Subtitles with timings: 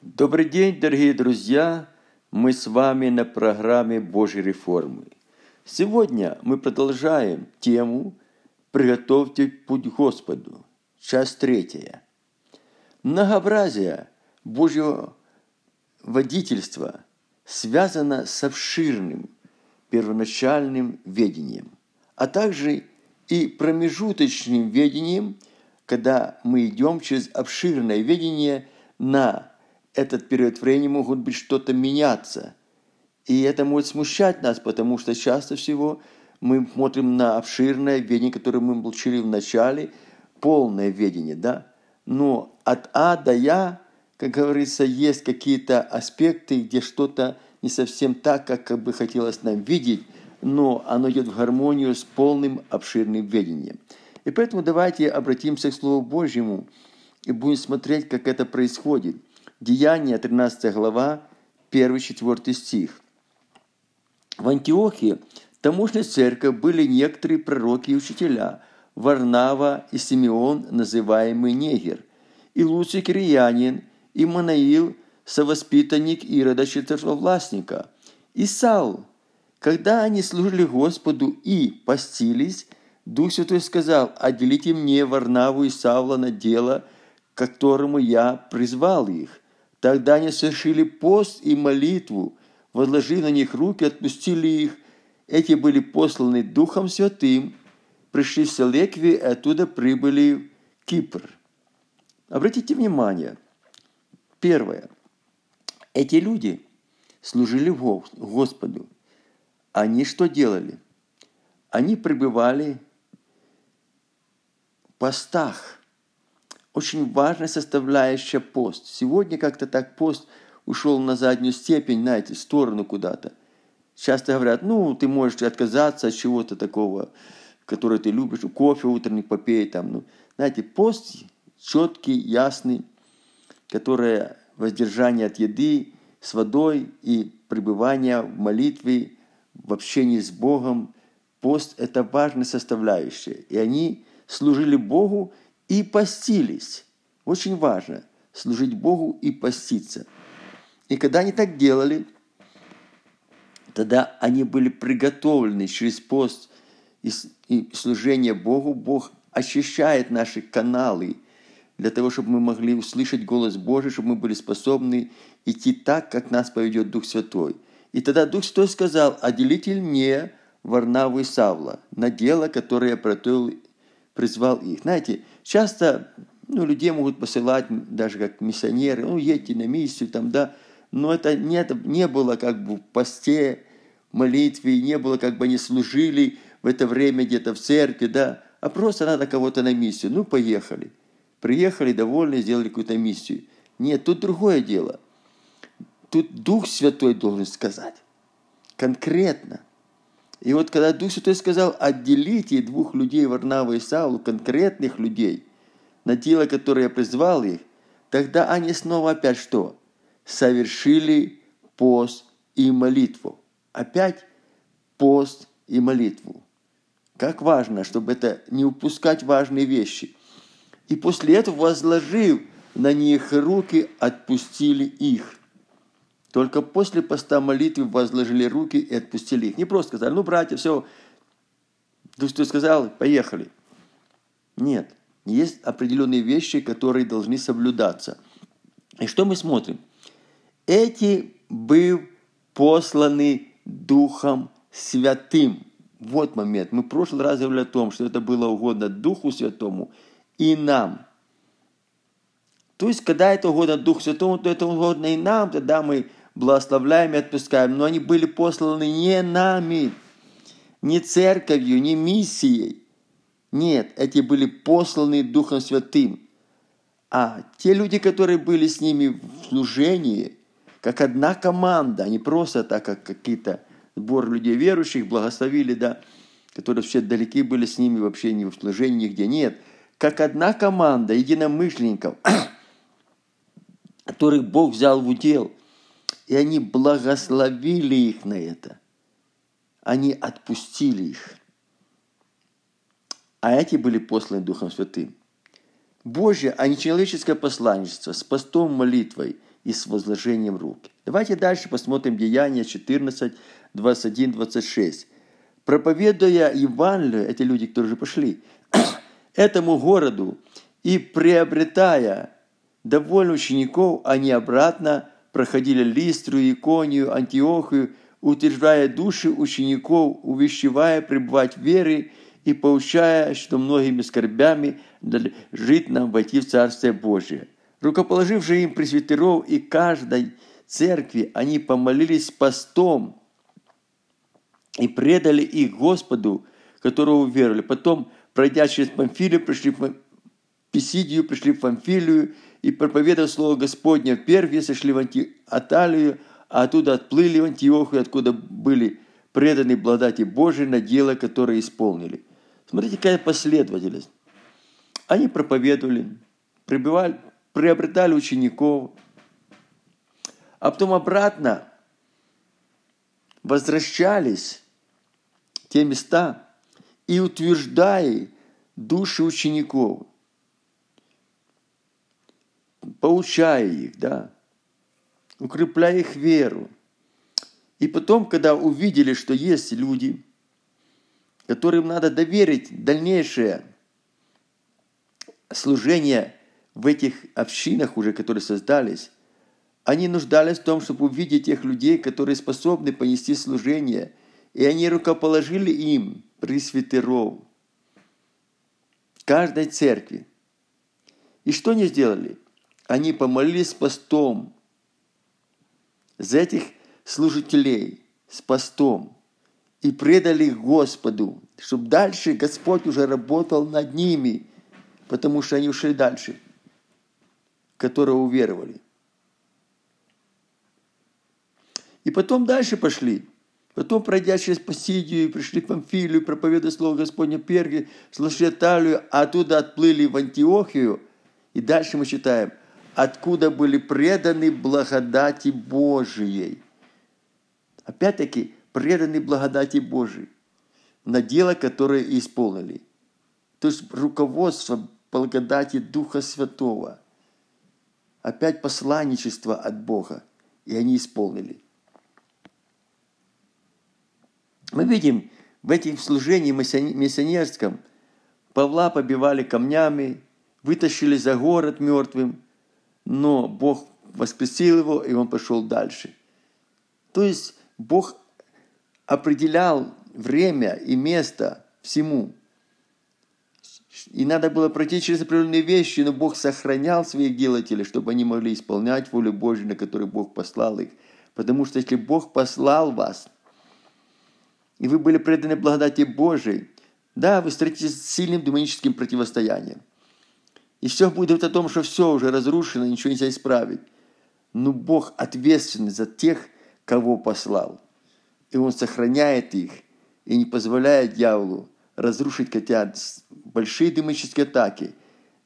[0.00, 1.88] Добрый день, дорогие друзья!
[2.30, 5.06] Мы с вами на программе Божьей реформы.
[5.64, 8.14] Сегодня мы продолжаем тему
[8.70, 10.64] «Приготовьте путь Господу».
[11.00, 12.04] Часть третья.
[13.02, 14.08] Многообразие
[14.44, 15.16] Божьего
[16.04, 17.00] водительства
[17.44, 19.28] связано с обширным
[19.90, 21.72] первоначальным ведением,
[22.14, 22.84] а также
[23.26, 25.40] и промежуточным ведением,
[25.86, 28.68] когда мы идем через обширное ведение
[29.00, 29.47] на
[29.98, 32.54] этот период времени могут быть что-то меняться.
[33.26, 36.00] И это может смущать нас, потому что часто всего
[36.40, 39.90] мы смотрим на обширное ведение, которое мы получили в начале,
[40.40, 41.66] полное ведение, да.
[42.06, 43.80] Но от А до Я,
[44.16, 50.04] как говорится, есть какие-то аспекты, где что-то не совсем так, как бы хотелось нам видеть,
[50.42, 53.80] но оно идет в гармонию с полным обширным ведением.
[54.24, 56.68] И поэтому давайте обратимся к Слову Божьему
[57.24, 59.16] и будем смотреть, как это происходит.
[59.60, 61.22] Деяния, 13 глава,
[61.72, 63.00] 1-4 стих.
[64.36, 65.18] В Антиохии
[65.60, 68.62] тамошней церкви были некоторые пророки и учителя,
[68.94, 72.04] Варнава и Симеон, называемый Негер,
[72.54, 73.82] и Луций Кириянин,
[74.14, 77.90] и Манаил, совоспитанник Ирода Четвертовластника,
[78.34, 79.06] и Саул.
[79.58, 82.68] Когда они служили Господу и постились,
[83.04, 86.84] Дух Святой сказал, «Отделите мне Варнаву и Савла на дело,
[87.34, 89.40] к которому я призвал их».
[89.80, 92.36] Тогда они совершили пост и молитву,
[92.72, 94.76] возложили на них руки, отпустили их.
[95.26, 97.54] Эти были посланы Духом Святым,
[98.10, 101.30] пришли в Селекви и оттуда прибыли в Кипр.
[102.28, 103.36] Обратите внимание.
[104.40, 104.88] Первое.
[105.94, 106.64] Эти люди
[107.20, 108.88] служили Господу.
[109.72, 110.78] Они что делали?
[111.70, 112.78] Они пребывали
[114.88, 115.74] в постах–
[116.74, 118.86] очень важная составляющая пост.
[118.86, 120.28] Сегодня как-то так пост
[120.66, 123.32] ушел на заднюю степень, знаете, в сторону куда-то.
[123.94, 127.10] Часто говорят, ну, ты можешь отказаться от чего-то такого,
[127.64, 130.04] которое ты любишь, кофе утренний попей, там, ну.
[130.36, 131.24] Знаете, пост
[131.58, 132.84] четкий, ясный,
[133.68, 139.12] которое воздержание от еды с водой и пребывание в молитве,
[139.54, 140.94] в общении с Богом.
[141.40, 143.44] Пост– это важная составляющая.
[143.48, 145.32] И они служили Богу
[145.68, 146.84] и постились.
[147.24, 150.06] Очень важно служить Богу и поститься.
[150.88, 152.06] И когда они так делали,
[153.74, 156.48] тогда они были приготовлены через пост
[157.02, 158.74] и служение Богу.
[158.74, 161.16] Бог очищает наши каналы
[161.76, 165.12] для того, чтобы мы могли услышать голос Божий, чтобы мы были способны
[165.44, 167.56] идти так, как нас поведет Дух Святой.
[167.92, 173.54] И тогда Дух Святой сказал, отделите мне Варнаву и Савла на дело, которое я приготовил
[174.18, 174.80] призвал их.
[174.80, 176.12] Знаете, часто
[176.46, 180.54] ну, людей могут посылать даже как миссионеры, ну, едьте на миссию там, да,
[180.92, 183.64] но это не, не было как бы в посте,
[184.12, 188.68] молитве, не было как бы они служили в это время где-то в церкви, да, а
[188.68, 190.12] просто надо кого-то на миссию.
[190.12, 190.90] Ну, поехали.
[191.40, 193.44] Приехали, довольны, сделали какую-то миссию.
[193.78, 195.00] Нет, тут другое дело.
[196.10, 197.94] Тут Дух Святой должен сказать.
[198.76, 199.60] Конкретно.
[200.40, 205.44] И вот когда Дух Святой сказал, отделите двух людей, Варнава и Саулу, конкретных людей,
[206.04, 207.60] на тело, которое я призвал их,
[208.10, 209.78] тогда они снова опять что?
[210.24, 211.40] Совершили
[211.76, 213.40] пост и молитву.
[213.72, 214.24] Опять
[214.96, 216.42] пост и молитву.
[217.16, 220.14] Как важно, чтобы это не упускать важные вещи.
[220.86, 222.42] И после этого, возложив
[222.74, 225.37] на них руки, отпустили их.
[226.32, 229.58] Только после поста молитвы возложили руки и отпустили их.
[229.58, 230.84] Не просто сказали, ну, братья, все,
[232.16, 233.48] Дух Святой сказал, поехали.
[234.56, 234.94] Нет,
[235.24, 238.18] есть определенные вещи, которые должны соблюдаться.
[238.98, 239.78] И что мы смотрим?
[240.66, 242.00] Эти был
[242.52, 245.64] посланы Духом Святым.
[246.00, 246.72] Вот момент.
[246.72, 249.92] Мы в прошлый раз говорили о том, что это было угодно Духу Святому
[250.36, 251.06] и нам.
[252.76, 257.14] То есть, когда это угодно Духу Святому, то это угодно и нам, тогда мы благословляем
[257.14, 259.92] и отпускаем, но они были посланы не нами,
[260.82, 262.84] не церковью, не миссией.
[263.50, 266.20] Нет, эти были посланы Духом Святым.
[267.10, 270.36] А те люди, которые были с ними в служении,
[270.80, 273.64] как одна команда, не просто так, как какие-то
[273.96, 276.00] сбор людей верующих благословили, да,
[276.54, 279.60] которые все далеки были с ними, вообще не в служении, нигде нет.
[279.96, 282.14] Как одна команда единомышленников,
[284.04, 285.50] которых Бог взял в удел–
[286.28, 288.78] и они благословили их на это.
[289.82, 291.36] Они отпустили их.
[293.40, 295.16] А эти были посланы Духом Святым.
[296.04, 300.78] Божье, а не человеческое посланничество с постом, молитвой и с возложением рук.
[301.06, 303.32] Давайте дальше посмотрим Деяния 14,
[303.72, 305.06] 21, 26.
[305.64, 308.42] Проповедуя Евангелие, эти люди, которые уже пошли,
[309.34, 310.36] этому городу
[310.82, 312.36] и приобретая
[312.84, 317.90] довольно учеников, они обратно проходили Листру, Иконию, Антиохию,
[318.20, 322.12] утверждая души учеников, увещевая пребывать в вере
[322.44, 324.80] и поучая, что многими скорбями
[325.52, 327.48] жить нам войти в Царствие Божие.
[327.80, 330.32] Рукоположив же им пресвитеров и каждой
[330.66, 333.20] церкви, они помолились постом
[334.78, 336.44] и предали их Господу,
[336.80, 337.60] которого уверовали.
[337.60, 339.94] Потом, пройдя через Памфилию, пришли в
[340.72, 345.06] Писидию, пришли в Памфилию, и, проповедовав Слово Господне, в Перве сошли в
[345.46, 346.18] Аталию,
[346.48, 349.00] а оттуда отплыли в Антиохию, откуда были
[349.32, 352.24] преданы благодати Божией на дело, которое исполнили.
[352.66, 354.10] Смотрите, какая последовательность.
[355.06, 356.18] Они проповедовали,
[356.66, 357.20] пребывали,
[357.52, 358.90] приобретали учеников,
[360.58, 361.68] а потом обратно
[363.42, 364.62] возвращались
[365.54, 366.48] в те места
[367.06, 368.28] и утверждая
[368.76, 370.07] души учеников,
[373.00, 374.32] поучая их, да,
[375.38, 376.68] укрепляя их веру.
[377.78, 380.24] И потом, когда увидели, что есть люди,
[381.46, 383.64] которым надо доверить дальнейшее
[385.52, 386.34] служение
[386.74, 389.10] в этих общинах уже, которые создались,
[389.84, 394.12] они нуждались в том, чтобы увидеть тех людей, которые способны понести служение,
[394.52, 397.38] и они рукоположили им пресвитеров
[399.28, 400.26] каждой церкви.
[401.44, 402.38] И что они сделали?
[402.88, 404.54] Они помолились постом
[406.16, 406.62] за этих
[407.04, 409.14] служителей с постом
[409.82, 414.46] и предали их Господу, чтобы дальше Господь уже работал над ними,
[415.06, 416.40] потому что они ушли дальше,
[417.76, 418.80] которые уверовали.
[422.04, 423.28] И потом дальше пошли.
[423.74, 429.58] Потом, пройдя через Пасидию, пришли в Памфилию, проповедуя Слово Господне Перге, слушали Талию, а оттуда
[429.58, 431.02] отплыли в Антиохию.
[431.52, 432.50] И дальше мы читаем–
[432.98, 436.60] откуда были преданы благодати Божией.
[437.84, 440.28] Опять-таки, преданы благодати Божией
[441.04, 442.82] на дело, которое исполнили.
[443.60, 446.98] То есть руководство благодати Духа Святого.
[448.22, 450.24] Опять посланничество от Бога.
[450.64, 451.62] И они исполнили.
[454.72, 455.30] Мы видим
[455.62, 457.78] в этим служении миссионерском
[458.54, 460.20] Павла побивали камнями,
[460.64, 462.42] вытащили за город мертвым–
[463.08, 466.14] но Бог воскресил его, и он пошел дальше.
[467.12, 468.16] То есть Бог
[469.06, 472.34] определял время и место всему.
[474.12, 478.52] И надо было пройти через определенные вещи, но Бог сохранял своих делателей, чтобы они могли
[478.52, 480.90] исполнять волю Божью, на которую Бог послал их.
[481.34, 483.28] Потому что если Бог послал вас,
[484.78, 486.68] и вы были преданы благодати Божией,
[487.14, 489.80] да, вы встретитесь с сильным демоническим противостоянием.
[490.80, 493.80] И все будет о том, что все уже разрушено, ничего нельзя исправить.
[494.52, 496.46] Но Бог ответственный за тех,
[496.84, 497.80] кого послал.
[498.50, 499.72] И Он сохраняет их
[500.24, 502.92] и не позволяет дьяволу разрушить, хотя
[503.30, 504.94] большие демонические атаки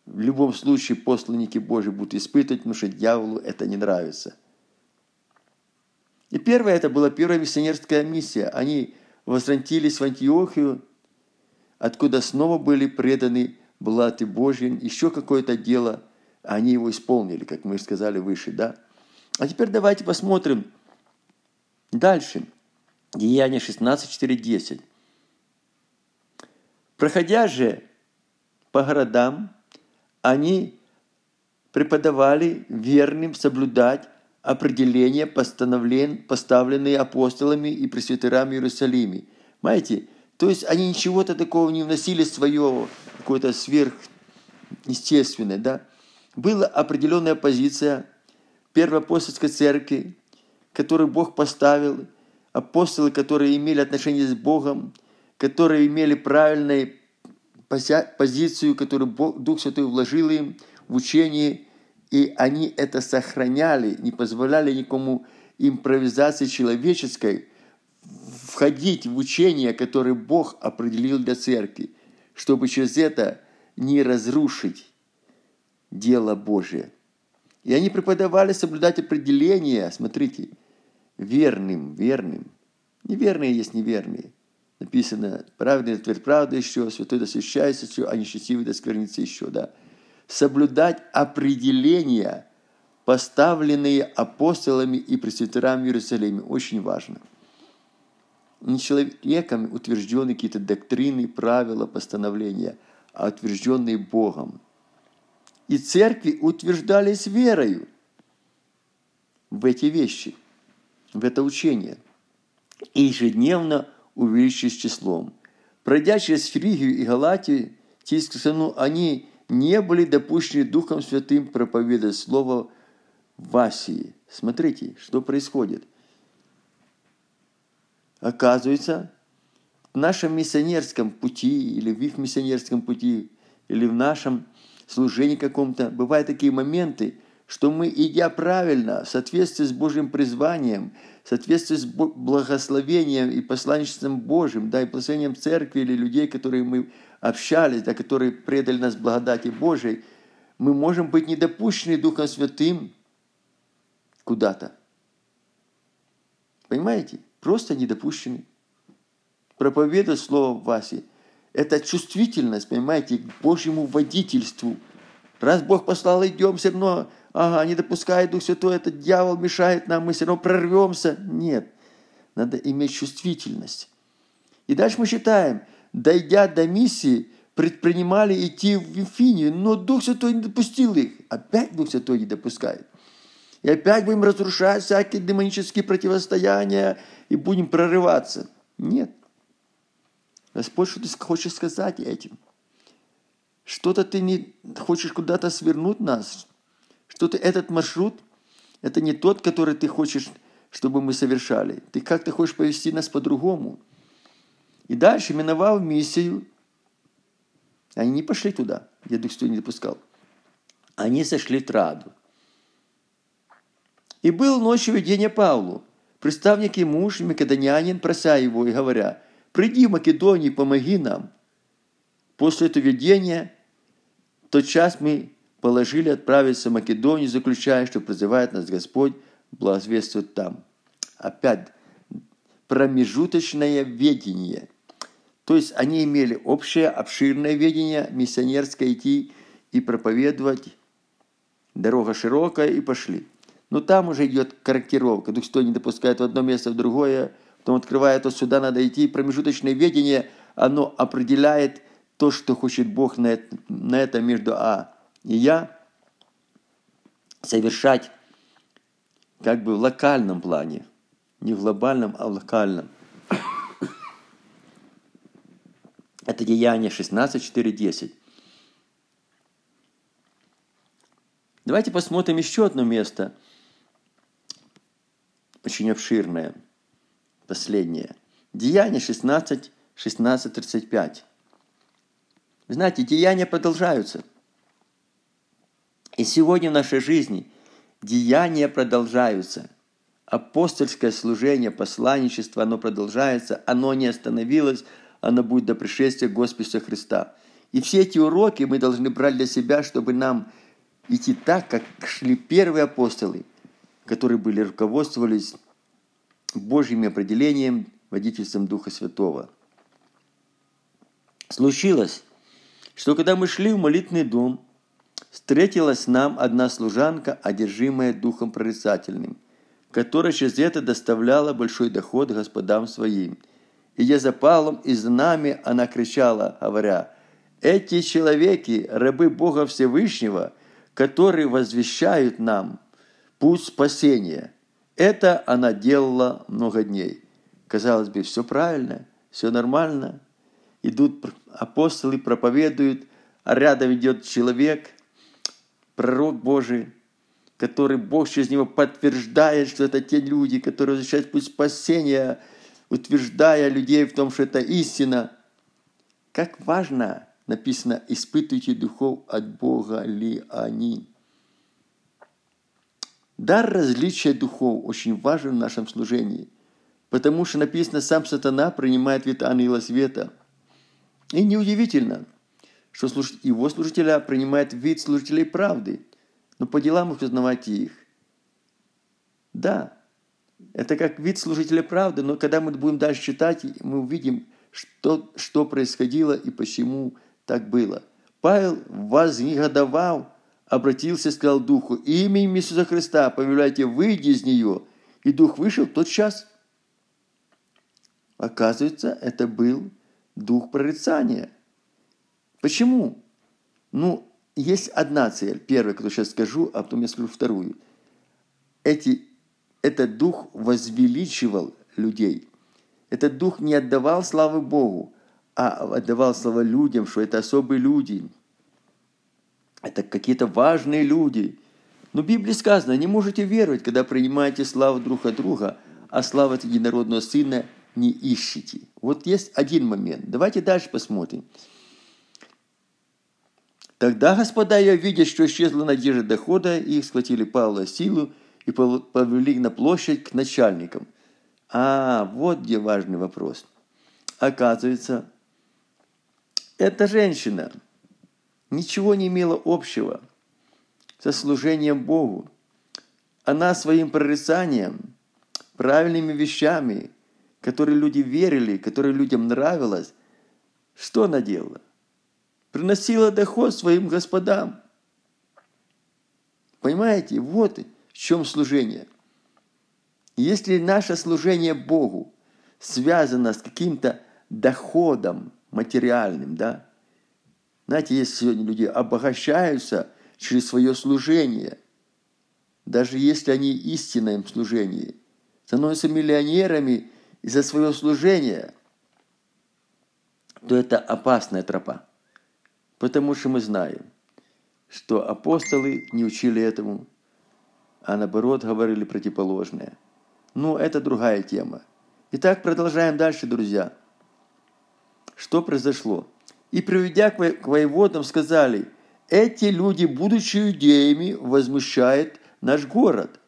[0.05, 4.37] в любом случае посланники Божьи будут испытывать, потому что дьяволу это не нравится.
[6.31, 8.49] И первое, это была первая миссионерская миссия.
[8.49, 8.95] Они
[9.27, 10.83] возвратились в Антиохию,
[11.79, 16.03] откуда снова были преданы была ты Божья, еще какое-то дело,
[16.43, 18.77] они его исполнили, как мы сказали выше, да?
[19.39, 20.65] А теперь давайте посмотрим
[21.91, 22.47] дальше.
[23.15, 24.81] Деяние 16, 4, 10.
[26.97, 27.83] Проходя же
[28.71, 29.51] по городам,
[30.23, 30.79] они
[31.73, 34.09] преподавали верным соблюдать
[34.43, 39.25] определения, поставленные апостолами и пресвитерами Иерусалиме.
[39.61, 45.83] Знаете, то есть они ничего-то такого не вносили свое, какое-то сверхъестественное, да.
[46.35, 48.07] Была определенная позиция
[48.73, 50.17] первоапостольской церкви,
[50.73, 52.07] которую Бог поставил,
[52.53, 54.95] апостолы, которые имели отношение с Богом,
[55.37, 56.95] которые имели правильную
[57.69, 60.57] позицию, которую Бог, Дух Святой вложил им
[60.89, 61.63] в учение,
[62.11, 65.27] и они это сохраняли, не позволяли никому
[65.59, 67.47] импровизации человеческой–
[68.53, 71.91] входить в учение, которое Бог определил для церкви,
[72.35, 73.41] чтобы через это
[73.77, 74.87] не разрушить
[75.91, 76.93] дело Божие.
[77.65, 80.49] И они преподавали соблюдать определения, смотрите,
[81.17, 82.51] верным, верным.
[83.05, 84.33] Неверные есть неверные.
[84.81, 89.71] Написано, праведный твердь правда еще, святой досвящается еще, а несчастливый досквернится еще, да.
[90.27, 92.47] Соблюдать определения
[93.05, 96.41] поставленные апостолами и пресвитерами в Иерусалиме.
[96.41, 97.21] Очень важно.
[98.63, 102.79] Не человеками утвержденные какие-то доктрины, правила, постановления,
[103.13, 104.61] а утвержденные Богом.
[105.67, 107.89] И церкви утверждались верою
[109.51, 110.37] в эти вещи,
[111.13, 111.99] в это учение.
[112.95, 115.33] И ежедневно увеличиваясь числом.
[115.83, 117.73] Пройдя через Фригию и Галатию,
[118.05, 122.71] страну, они не были допущены Духом Святым проповедовать Слово
[123.37, 124.15] в Асии.
[124.29, 125.85] Смотрите, что происходит.
[128.23, 129.11] Оказывается,
[129.93, 133.33] в нашем миссионерском пути, или в их миссионерском пути,
[133.67, 134.47] или в нашем
[134.87, 140.93] служении каком-то, бывают такие моменты, что мы, идя правильно, в соответствии с Божьим призванием,
[141.25, 146.93] в соответствии с благословением и посланничеством Божьим, да, и благословением церкви или людей, которые мы
[147.21, 150.05] общались, да, которые предали нас благодати Божией,
[150.59, 152.93] мы можем быть недопущены Духом Святым
[154.23, 154.77] куда-то.
[156.69, 157.19] Понимаете?
[157.43, 158.45] Просто недопущены.
[159.59, 161.03] Проповедовать Слово в Васе–
[161.53, 164.77] это чувствительность, понимаете, к Божьему водительству.
[165.41, 170.05] Раз Бог послал, идем, все равно, ага, не допускает Дух Святой, этот дьявол мешает нам,
[170.05, 171.19] мы все равно прорвемся.
[171.21, 171.67] Нет,
[172.37, 173.91] надо иметь чувствительность.
[174.69, 180.43] И дальше мы считаем, дойдя до миссии, предпринимали идти в Вифинию, но Дух Святой не
[180.43, 181.15] допустил их.
[181.29, 182.87] Опять Дух Святой не допускает.
[183.63, 188.51] И опять будем разрушать всякие демонические противостояния и будем прорываться.
[188.77, 189.11] Нет.
[190.53, 192.39] Господь, что ты хочешь сказать этим?
[193.65, 196.47] Что-то ты не хочешь куда-то свернуть нас?
[197.07, 198.21] Что-то этот маршрут,
[198.81, 200.29] это не тот, который ты хочешь,
[200.71, 201.83] чтобы мы совершали.
[201.93, 203.79] Ты как-то хочешь повести нас по-другому.
[204.89, 206.45] И дальше, миновав миссию,
[207.95, 209.99] они не пошли туда, где Дух Святой не допускал.
[210.97, 212.13] Они сошли в Траду.
[214.23, 215.85] И был ночью видение Павлу.
[216.21, 221.33] Представник и муж, македонянин, прося его и говоря, «Приди в Македонию, помоги нам».
[222.37, 223.53] После этого видения,
[224.51, 229.15] тот час мы положили отправиться в Македонию, заключая, что призывает нас Господь
[229.51, 230.65] благозвествовать там.
[231.19, 231.69] Опять
[232.69, 234.69] промежуточное ведение.
[235.45, 239.33] То есть они имели общее, обширное ведение, миссионерское идти
[239.73, 240.69] и проповедовать.
[241.75, 243.27] Дорога широкая и пошли.
[243.73, 245.33] Но там уже идет корректировка.
[245.33, 247.33] Дух не допускает в одно место, в другое.
[247.57, 249.09] Потом открывает, вот сюда надо идти.
[249.09, 251.81] Промежуточное ведение, оно определяет
[252.19, 254.93] то, что хочет Бог на это, на это между А
[255.25, 255.75] и Я.
[257.41, 258.11] Совершать
[259.43, 260.85] как бы в локальном плане.
[261.41, 262.91] Не в глобальном, а в локальном.
[266.27, 268.15] Это Деяние 16, 4, 10.
[271.65, 273.35] Давайте посмотрим еще одно место–
[275.65, 276.55] очень обширное,
[277.47, 278.15] последнее.
[278.53, 281.25] Деяние 16, 16, 35.
[282.69, 284.23] Вы знаете, деяния продолжаются.
[286.17, 287.47] И сегодня в нашей жизни
[288.03, 289.71] деяния продолжаются.
[290.27, 294.85] Апостольское служение, посланничество, оно продолжается, оно не остановилось,
[295.21, 297.35] оно будет до пришествия Господа Христа.
[297.71, 300.51] И все эти уроки мы должны брать для себя, чтобы нам
[301.09, 303.45] идти так, как шли первые апостолы–
[304.07, 305.55] которые были руководствовались
[306.55, 309.49] Божьим определением, водительством Духа Святого.
[311.49, 312.25] Случилось,
[312.95, 314.65] что когда мы шли в молитвенный дом,
[315.31, 319.39] встретилась нам одна служанка, одержимая духом прорицательным,
[319.91, 323.39] которая через это доставляла большой доход господам своим.
[323.97, 327.15] И я за Павлом и за нами она кричала, говоря,
[327.61, 330.53] «Эти человеки, рабы Бога Всевышнего,
[330.95, 332.81] которые возвещают нам–
[333.43, 334.55] путь спасения.
[334.95, 337.25] Это она делала много дней.
[337.67, 340.21] Казалось бы, все правильно, все нормально.
[340.85, 343.05] Идут апостолы, проповедуют,
[343.43, 344.91] а рядом идет человек,
[345.97, 346.93] пророк Божий,
[347.57, 352.39] который Бог через него подтверждает, что это те люди, которые возвещают путь спасения,
[352.91, 355.33] утверждая людей в том, что это истина.
[356.31, 361.12] Как важно написано, испытывайте духов от Бога ли они.
[363.43, 366.49] Дар различия духов очень важен в нашем служении,
[367.11, 370.33] потому что написано, сам сатана принимает вид ангела света.
[371.33, 372.25] И неудивительно,
[372.93, 373.09] что
[373.43, 376.07] его служителя принимает вид служителей правды,
[376.61, 377.93] но по делам их узнавайте их.
[379.53, 379.99] Да,
[380.73, 385.65] это как вид служителя правды, но когда мы будем дальше читать, мы увидим, что, что
[385.65, 388.05] происходило и почему так было.
[388.41, 390.32] Павел вознегодовал
[390.73, 394.83] обратился сказал духу, именем Иисуса Христа повелевайте, выйди из нее.
[395.23, 396.49] И дух вышел тот час.
[398.39, 399.91] Оказывается, это был
[400.35, 401.51] дух прорицания.
[402.63, 403.23] Почему?
[403.93, 404.27] Ну,
[404.57, 407.77] есть одна цель, первая, которую сейчас скажу, а потом я скажу вторую.
[408.83, 409.29] Эти,
[409.83, 412.49] этот дух возвеличивал людей.
[413.11, 415.13] Этот дух не отдавал славы Богу,
[415.55, 418.27] а отдавал славу людям, что это особые люди.
[419.83, 421.59] Это какие-то важные люди.
[422.13, 426.55] Но в Библии сказано, не можете веровать, когда принимаете славу друг от друга, а славу
[426.55, 428.81] от единородного Сына не ищете.
[429.01, 430.25] Вот есть один момент.
[430.29, 431.45] Давайте дальше посмотрим.
[433.99, 438.33] Тогда господа ее, видя, что исчезла надежда дохода, их схватили Павла силу
[438.67, 441.07] и повели на площадь к начальникам.
[441.69, 443.65] А, вот где важный вопрос.
[444.39, 445.31] Оказывается,
[446.79, 447.73] эта женщина
[448.73, 450.21] ничего не имела общего
[451.19, 452.51] со служением Богу.
[453.45, 455.15] Она своим прорицанием,
[455.77, 457.11] правильными вещами,
[457.61, 460.13] которые люди верили, которые людям нравилось,
[460.95, 461.81] что она делала?
[462.73, 464.83] приносила доход своим господам.
[466.81, 469.07] Понимаете, вот в чем служение.
[470.37, 472.35] Если наше служение Богу
[472.81, 476.87] связано с каким-то доходом материальным, да,
[477.87, 481.79] знаете, если сегодня люди обогащаются через свое служение,
[482.87, 485.17] даже если они истинно им служении,
[485.65, 487.11] становятся миллионерами
[487.43, 488.75] из-за своего служения,
[490.67, 492.07] то это опасная тропа.
[492.99, 494.07] Потому что мы знаем,
[494.89, 497.07] что апостолы не учили этому,
[498.03, 499.99] а наоборот говорили противоположное.
[500.55, 501.83] Но это другая тема.
[502.31, 503.93] Итак, продолжаем дальше, друзья.
[505.35, 506.29] Что произошло?
[506.73, 508.87] И приведя к воеводам, сказали,
[509.29, 513.39] эти люди, будучи иудеями, возмущают наш город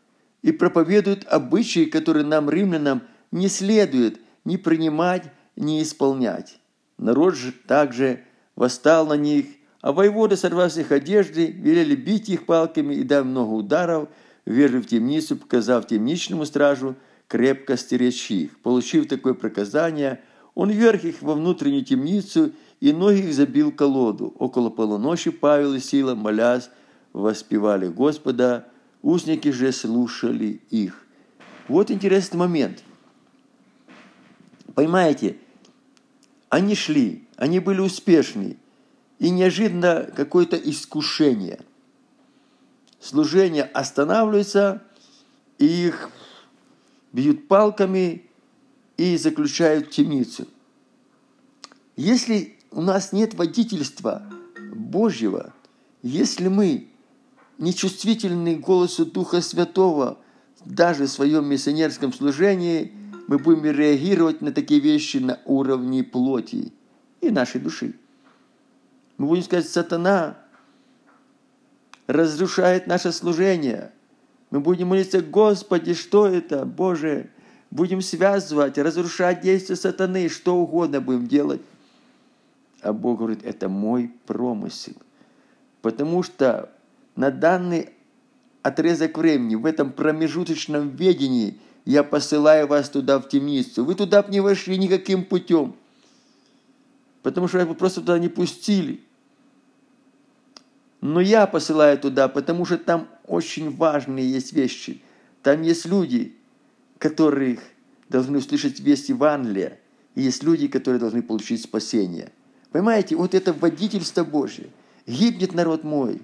[0.43, 3.03] и проповедуют обычаи, которые нам, римлянам,
[3.33, 5.25] не следует ни принимать,
[5.57, 6.59] ни исполнять.
[6.99, 8.21] Народ же также
[8.57, 9.47] восстал на них,
[9.81, 14.09] а воеводы, сорвав с их одежды, велели бить их палками и, дав много ударов,
[14.45, 16.95] ввергли в темницу, показав темничному стражу
[17.27, 18.59] крепко стеречь их.
[18.59, 20.21] Получив такое приказание,
[20.55, 22.53] он вверх их во внутреннюю темницу
[22.85, 24.35] и ноги их забил колоду.
[24.39, 26.69] Около полуночи Павел и Сила, молясь,
[27.15, 28.69] воспевали Господа,
[29.01, 31.03] узники же слушали их.
[31.67, 32.85] Вот интересный момент.
[34.75, 35.39] Понимаете,
[36.51, 38.59] они шли, они были успешны,
[39.19, 41.61] и неожиданно какое-то искушение.
[43.01, 44.83] Служение останавливается,
[45.57, 46.11] и их
[47.15, 48.27] бьют палками
[48.99, 50.47] и заключают в темницу.
[51.97, 54.23] Если у нас нет водительства
[54.75, 55.53] Божьего,
[56.03, 56.89] если мы
[57.59, 60.19] нечувствительны голосу Духа Святого
[60.65, 62.93] даже в своем миссионерском служении–
[63.27, 66.73] мы будем реагировать на такие вещи на уровне плоти
[67.21, 67.95] и нашей души.
[69.17, 70.39] Мы будем сказать, сатана
[72.07, 73.93] разрушает наше служение.
[74.51, 77.31] Мы будем молиться, Господи, что это, Боже?
[77.71, 81.63] Будем связывать, разрушать действия сатаны, что угодно будем делать.
[82.85, 84.95] А Бог говорит, это мой промысел.
[85.83, 86.71] Потому что
[87.17, 87.91] на данный
[88.63, 93.85] отрезок времени, в этом промежуточном ведении– я посылаю вас туда, в темницу.
[93.85, 95.77] Вы туда бы не вошли никаким путем.
[97.23, 99.01] Потому что вы просто туда не пустили.
[101.01, 105.03] Но я посылаю туда, потому что там очень важные есть вещи.
[105.43, 106.35] Там есть люди,
[106.99, 107.61] которых
[108.09, 109.79] должны услышать весть Евангелия.
[110.15, 112.33] И есть люди, которые должны получить спасение.
[112.75, 114.67] Понимаете, вот это водительство Божье.
[115.07, 116.23] Гибнет народ мой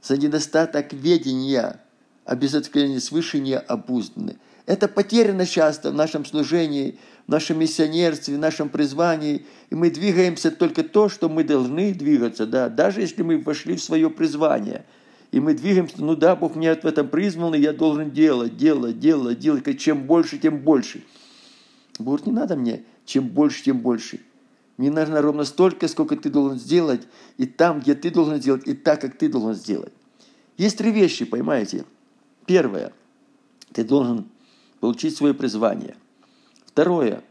[0.00, 1.80] за недостаток ведения,
[2.24, 4.36] а без откровения свыше не обузданы.
[4.66, 9.44] Это потеряно часто в нашем служении, в нашем миссионерстве, в нашем призвании.
[9.70, 13.82] И мы двигаемся только то, что мы должны двигаться, да, даже если мы вошли в
[13.82, 14.84] свое призвание.
[15.32, 19.00] И мы двигаемся, ну да, Бог меня в этом призвал, и я должен делать, делать,
[19.00, 19.80] делать, делать.
[19.80, 21.02] Чем больше, тем больше.
[21.98, 24.20] Бог не надо мне, чем больше, тем больше.
[24.80, 28.72] Мне нужно ровно столько, сколько ты должен сделать, и там, где ты должен сделать, и
[28.72, 29.92] так, как ты должен сделать.
[30.56, 31.84] Есть три вещи, понимаете?
[32.46, 32.94] Первое.
[33.74, 34.24] Ты должен
[34.80, 35.96] получить свое призвание.
[36.64, 37.22] Второе.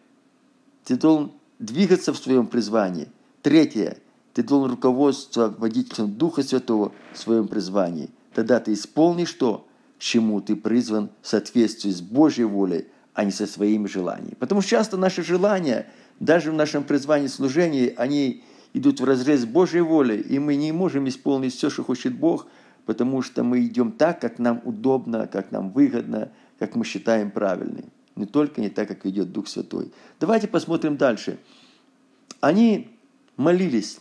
[0.83, 3.07] Ты должен двигаться в своем призвании.
[3.41, 3.97] Третье.
[4.35, 8.11] Ты должен руководствоваться водителем Духа Святого в своем призвании.
[8.35, 9.65] Тогда ты исполнишь то,
[9.97, 14.35] чему ты призван в соответствии с Божьей волей, а не со своими желаниями.
[14.35, 15.87] Потому что часто наши желания,
[16.19, 21.07] даже в нашем призвании служении, они идут в разрез Божьей волей, и мы не можем
[21.07, 22.47] исполнить все, что хочет Бог,
[22.85, 27.85] потому что мы идем так, как нам удобно, как нам выгодно, как мы считаем правильным.
[28.15, 29.93] Не только не так, как ведет Дух Святой.
[30.19, 31.39] Давайте посмотрим дальше.
[32.41, 32.89] Они
[33.37, 33.99] молились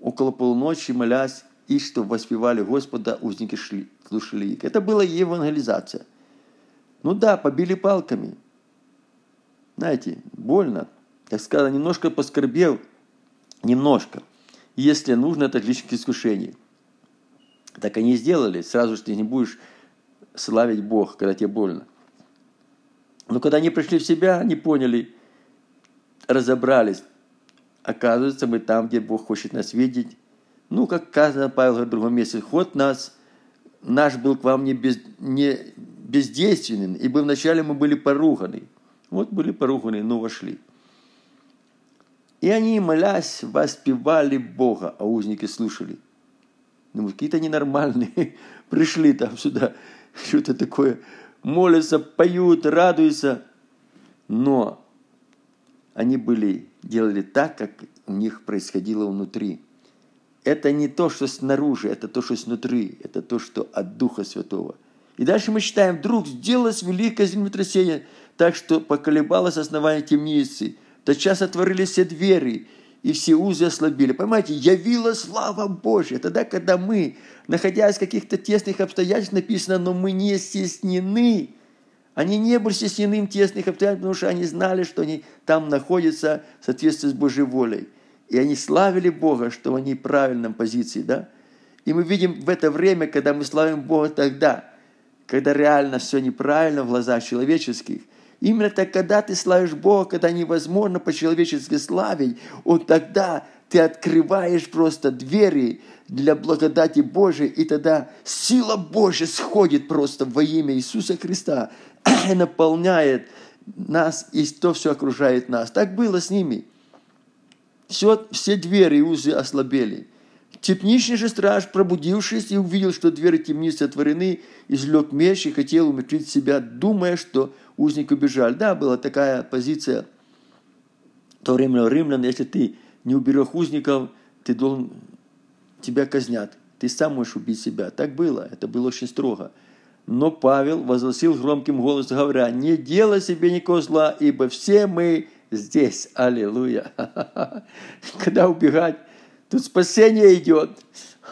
[0.00, 4.64] около полуночи, молясь, и что воспевали Господа, узники шли, слушали их.
[4.64, 6.04] Это была евангелизация.
[7.02, 8.36] Ну да, побили палками.
[9.76, 10.88] Знаете, больно.
[11.26, 12.78] Как сказано, немножко поскорбел,
[13.62, 14.22] немножко–
[14.76, 16.54] если нужно, это личных искушений.
[17.80, 18.60] Так они сделали.
[18.62, 19.58] Сразу же ты не будешь
[20.34, 21.86] славить Бога, когда тебе больно.
[23.28, 25.14] Но когда они пришли в себя, они поняли,
[26.26, 27.02] разобрались.
[27.82, 30.16] Оказывается, мы там, где Бог хочет нас видеть.
[30.70, 33.16] Ну, как сказано Павел в другом месте, ход нас,
[33.82, 38.64] наш был к вам не, без, не бездейственен, ибо вначале мы были поруганы.
[39.10, 40.58] Вот были поруганы, но вошли.
[42.40, 45.98] И они, молясь, воспевали Бога, а узники слушали.
[46.92, 48.36] Ну, какие-то ненормальные
[48.70, 49.74] пришли там сюда,
[50.14, 51.00] что-то такое,
[51.42, 53.42] молятся, поют, радуются.
[54.28, 54.84] Но
[55.94, 57.70] они были, делали так, как
[58.06, 59.60] у них происходило внутри.
[60.44, 64.76] Это не то, что снаружи, это то, что снутри, это то, что от Духа Святого.
[65.16, 71.90] И дальше мы читаем, вдруг сделалось великое землетрясение, так что поколебалось основание темницы– тотчас отворились
[71.90, 72.66] все двери,
[73.02, 74.12] и все узы ослабили.
[74.12, 76.18] Понимаете, явилась слава Божья.
[76.18, 77.16] Тогда, когда мы,
[77.46, 81.50] находясь в каких-то тесных обстоятельствах, написано, но мы не стеснены.
[82.14, 86.44] Они не были стеснены в тесных обстоятельствах, потому что они знали, что они там находятся
[86.60, 87.88] в соответствии с Божьей волей.
[88.28, 91.28] И они славили Бога, что они в правильном позиции, да?
[91.84, 94.64] И мы видим в это время, когда мы славим Бога тогда,
[95.26, 98.00] когда реально все неправильно в глазах человеческих,
[98.44, 105.10] Именно так, когда ты славишь Бога, когда невозможно по-человечески славить, вот тогда ты открываешь просто
[105.10, 111.70] двери для благодати Божией, и тогда сила Божья сходит просто во имя Иисуса Христа
[112.30, 113.28] и наполняет
[113.64, 115.70] нас, и то все окружает нас.
[115.70, 116.66] Так было с ними.
[117.88, 120.06] Все, все двери и узы ослабели.
[120.64, 126.26] Темничный же страж, пробудившись и увидел, что двери темницы отворены, излег меч и хотел умертвить
[126.26, 128.54] себя, думая, что узник убежали.
[128.54, 130.06] Да, была такая позиция
[131.42, 134.08] в то время римлян, если ты не уберег узников,
[134.42, 134.88] ты должен,
[135.82, 136.56] тебя казнят.
[136.78, 137.90] Ты сам можешь убить себя.
[137.90, 139.52] Так было, это было очень строго.
[140.06, 146.08] Но Павел возгласил громким голосом, говоря, не делай себе никакого зла, ибо все мы здесь.
[146.14, 146.90] Аллилуйя.
[148.18, 148.96] Когда убегать,
[149.48, 150.70] тут спасение идет.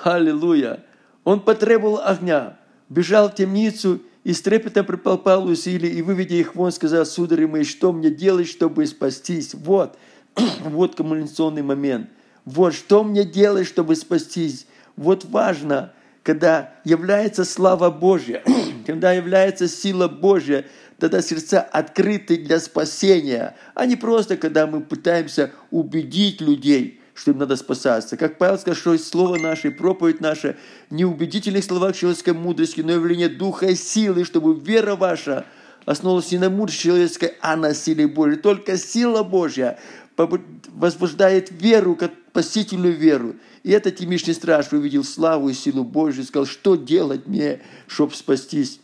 [0.03, 0.85] Аллилуйя.
[1.25, 6.55] Он потребовал огня, бежал в темницу и с трепетом припал Павлу Силе, и, выведя их
[6.55, 9.55] вон, сказал, судари мои, что мне делать, чтобы спастись?
[9.55, 9.97] Вот,
[10.65, 12.09] вот кумуляционный момент.
[12.45, 14.67] Вот, что мне делать, чтобы спастись?
[14.97, 18.43] Вот важно, когда является слава Божья,
[18.87, 20.65] когда является сила Божья,
[20.99, 27.39] тогда сердца открыты для спасения, а не просто, когда мы пытаемся убедить людей– что им
[27.39, 28.17] надо спасаться.
[28.17, 30.57] Как Павел сказал, что слово наше, проповедь наша
[30.91, 35.45] не убедительных словах человеческой мудрости, но явление духа и силы, чтобы вера ваша
[35.85, 38.37] основывалась не на мудрости человеческой, а на силе Божьей.
[38.39, 39.79] Только сила Божья
[40.17, 43.37] возбуждает веру, как спасительную веру.
[43.63, 48.15] И этот темишний страж увидел славу и силу Божью и сказал, что делать мне, чтобы
[48.15, 48.81] спастись.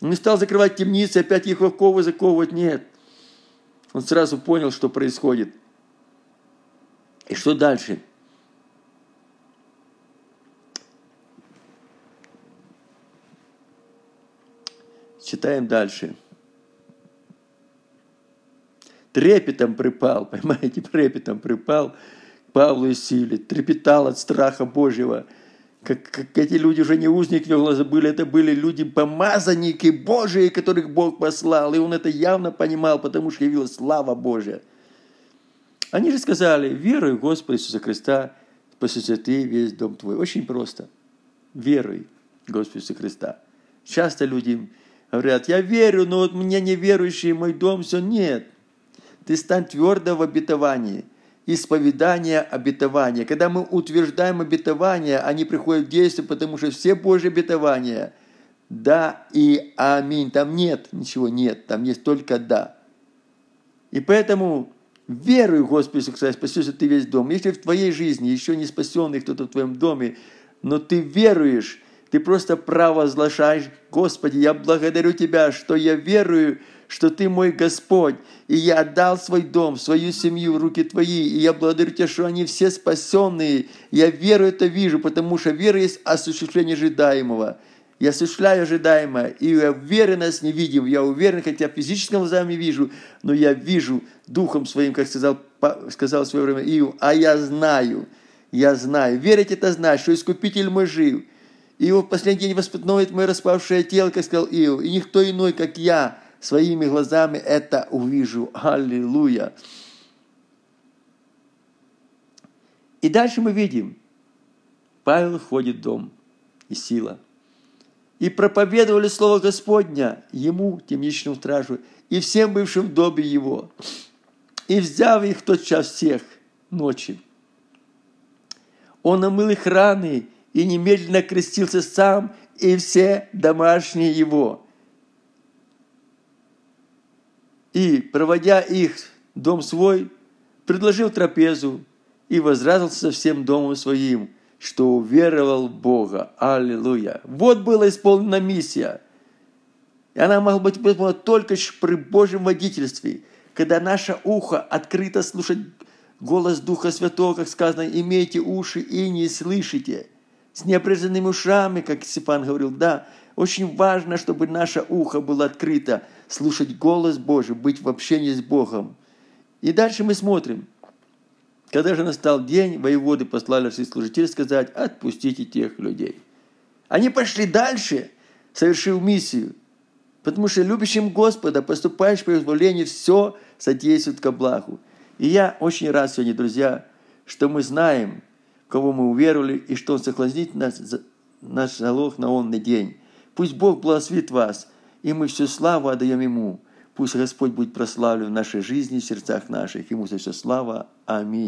[0.00, 2.82] Он стал закрывать темницы, опять их оковы заковывать, нет.
[3.92, 5.50] Он сразу понял, что происходит–
[7.28, 8.00] и что дальше?
[15.22, 16.14] Читаем дальше.
[19.12, 25.26] Трепетом припал, понимаете, трепетом припал к Павлу и Силе, трепетал от страха Божьего.
[25.82, 30.48] Как, как эти люди уже не узник его глаза были, это были люди помазанники Божии,
[30.48, 31.74] которых Бог послал.
[31.74, 34.62] И он это явно понимал, потому что явилась слава Божья–
[35.90, 38.32] они же сказали, веруй в Господа Иисуса Христа,
[38.72, 40.16] спасется ты весь дом твой.
[40.16, 40.88] Очень просто.
[41.54, 42.06] Веруй
[42.46, 43.38] в Господа Иисуса Христа.
[43.84, 44.68] Часто люди
[45.10, 48.46] говорят, я верю, но вот мне неверующий, мой дом, все нет.
[49.24, 51.04] Ты стань твердо в обетовании.
[51.46, 53.24] Исповедание обетования.
[53.24, 58.12] Когда мы утверждаем обетование, они приходят в действие, потому что все Божьи обетования–
[58.68, 60.30] да и аминь.
[60.30, 61.66] Там нет ничего, нет.
[61.66, 62.76] Там есть только да.
[63.90, 64.72] И поэтому
[65.08, 67.30] Веруй в Господа Иисуса Христа, спасешься ты весь дом.
[67.30, 70.16] Если в твоей жизни еще не спасенный кто-то в твоем доме,
[70.62, 77.28] но ты веруешь, ты просто провозглашаешь, Господи, я благодарю Тебя, что я верую, что Ты
[77.28, 78.16] мой Господь,
[78.48, 82.26] и я отдал свой дом, свою семью в руки Твои, и я благодарю Тебя, что
[82.26, 83.66] они все спасенные.
[83.92, 87.58] Я веру это вижу, потому что вера есть осуществление ожидаемого.
[87.98, 90.84] Я осуществляю ожидаемое, и я уверенность не видим.
[90.84, 92.90] Я уверен, хотя физическим глазами вижу,
[93.22, 95.38] но я вижу духом своим, как сказал,
[95.88, 98.06] сказал в свое время Иов, а я знаю,
[98.52, 99.18] я знаю.
[99.18, 101.24] Верить это знать, что Искупитель мой жив.
[101.78, 105.78] И в последний день воспитывает мое распавшее тело, как сказал Иов, и никто иной, как
[105.78, 108.50] я, своими глазами это увижу.
[108.52, 109.54] Аллилуйя.
[113.00, 113.96] И дальше мы видим,
[115.02, 116.12] Павел входит в дом,
[116.68, 117.18] и сила–
[118.18, 123.70] и проповедовали Слово Господня ему, темничному стражу, и всем бывшим в доме его.
[124.68, 126.22] И взяв их в тот час всех
[126.70, 127.20] ночи,
[129.02, 134.66] он омыл их раны и немедленно крестился сам и все домашние его.
[137.72, 138.96] И, проводя их
[139.34, 140.10] дом свой,
[140.64, 141.84] предложил трапезу
[142.28, 146.32] и возрадовался всем домом своим– что уверовал Бога.
[146.38, 147.20] Аллилуйя.
[147.24, 149.00] Вот была исполнена миссия.
[150.14, 153.20] И она могла быть выполнена только при Божьем водительстве,
[153.54, 155.58] когда наше ухо открыто слушать
[156.20, 160.06] голос Духа Святого, как сказано, имейте уши и не слышите.
[160.54, 166.78] С неопределенными ушами, как Степан говорил, да, очень важно, чтобы наше ухо было открыто, слушать
[166.78, 168.96] голос Божий, быть в общении с Богом.
[169.60, 170.66] И дальше мы смотрим–
[171.70, 176.20] когда же настал день, воеводы послали всех служителей сказать, отпустите тех людей.
[176.88, 178.10] Они пошли дальше,
[178.52, 179.54] совершив миссию,
[180.22, 184.78] потому что любящим Господа, поступаешь по изволению, все содействует ко благу.
[185.18, 186.86] И я очень рад сегодня, друзья,
[187.24, 188.22] что мы знаем,
[188.68, 190.80] кого мы уверовали, и что Он сохранит нас,
[191.40, 192.98] наш залог на онный день.
[193.34, 194.68] Пусть Бог благословит вас,
[195.02, 196.60] и мы всю славу отдаем Ему.
[196.94, 199.90] Пусть Господь будет прославлен в нашей жизни, в сердцах наших.
[199.90, 200.88] Ему за все слава.
[201.04, 201.44] Аминь.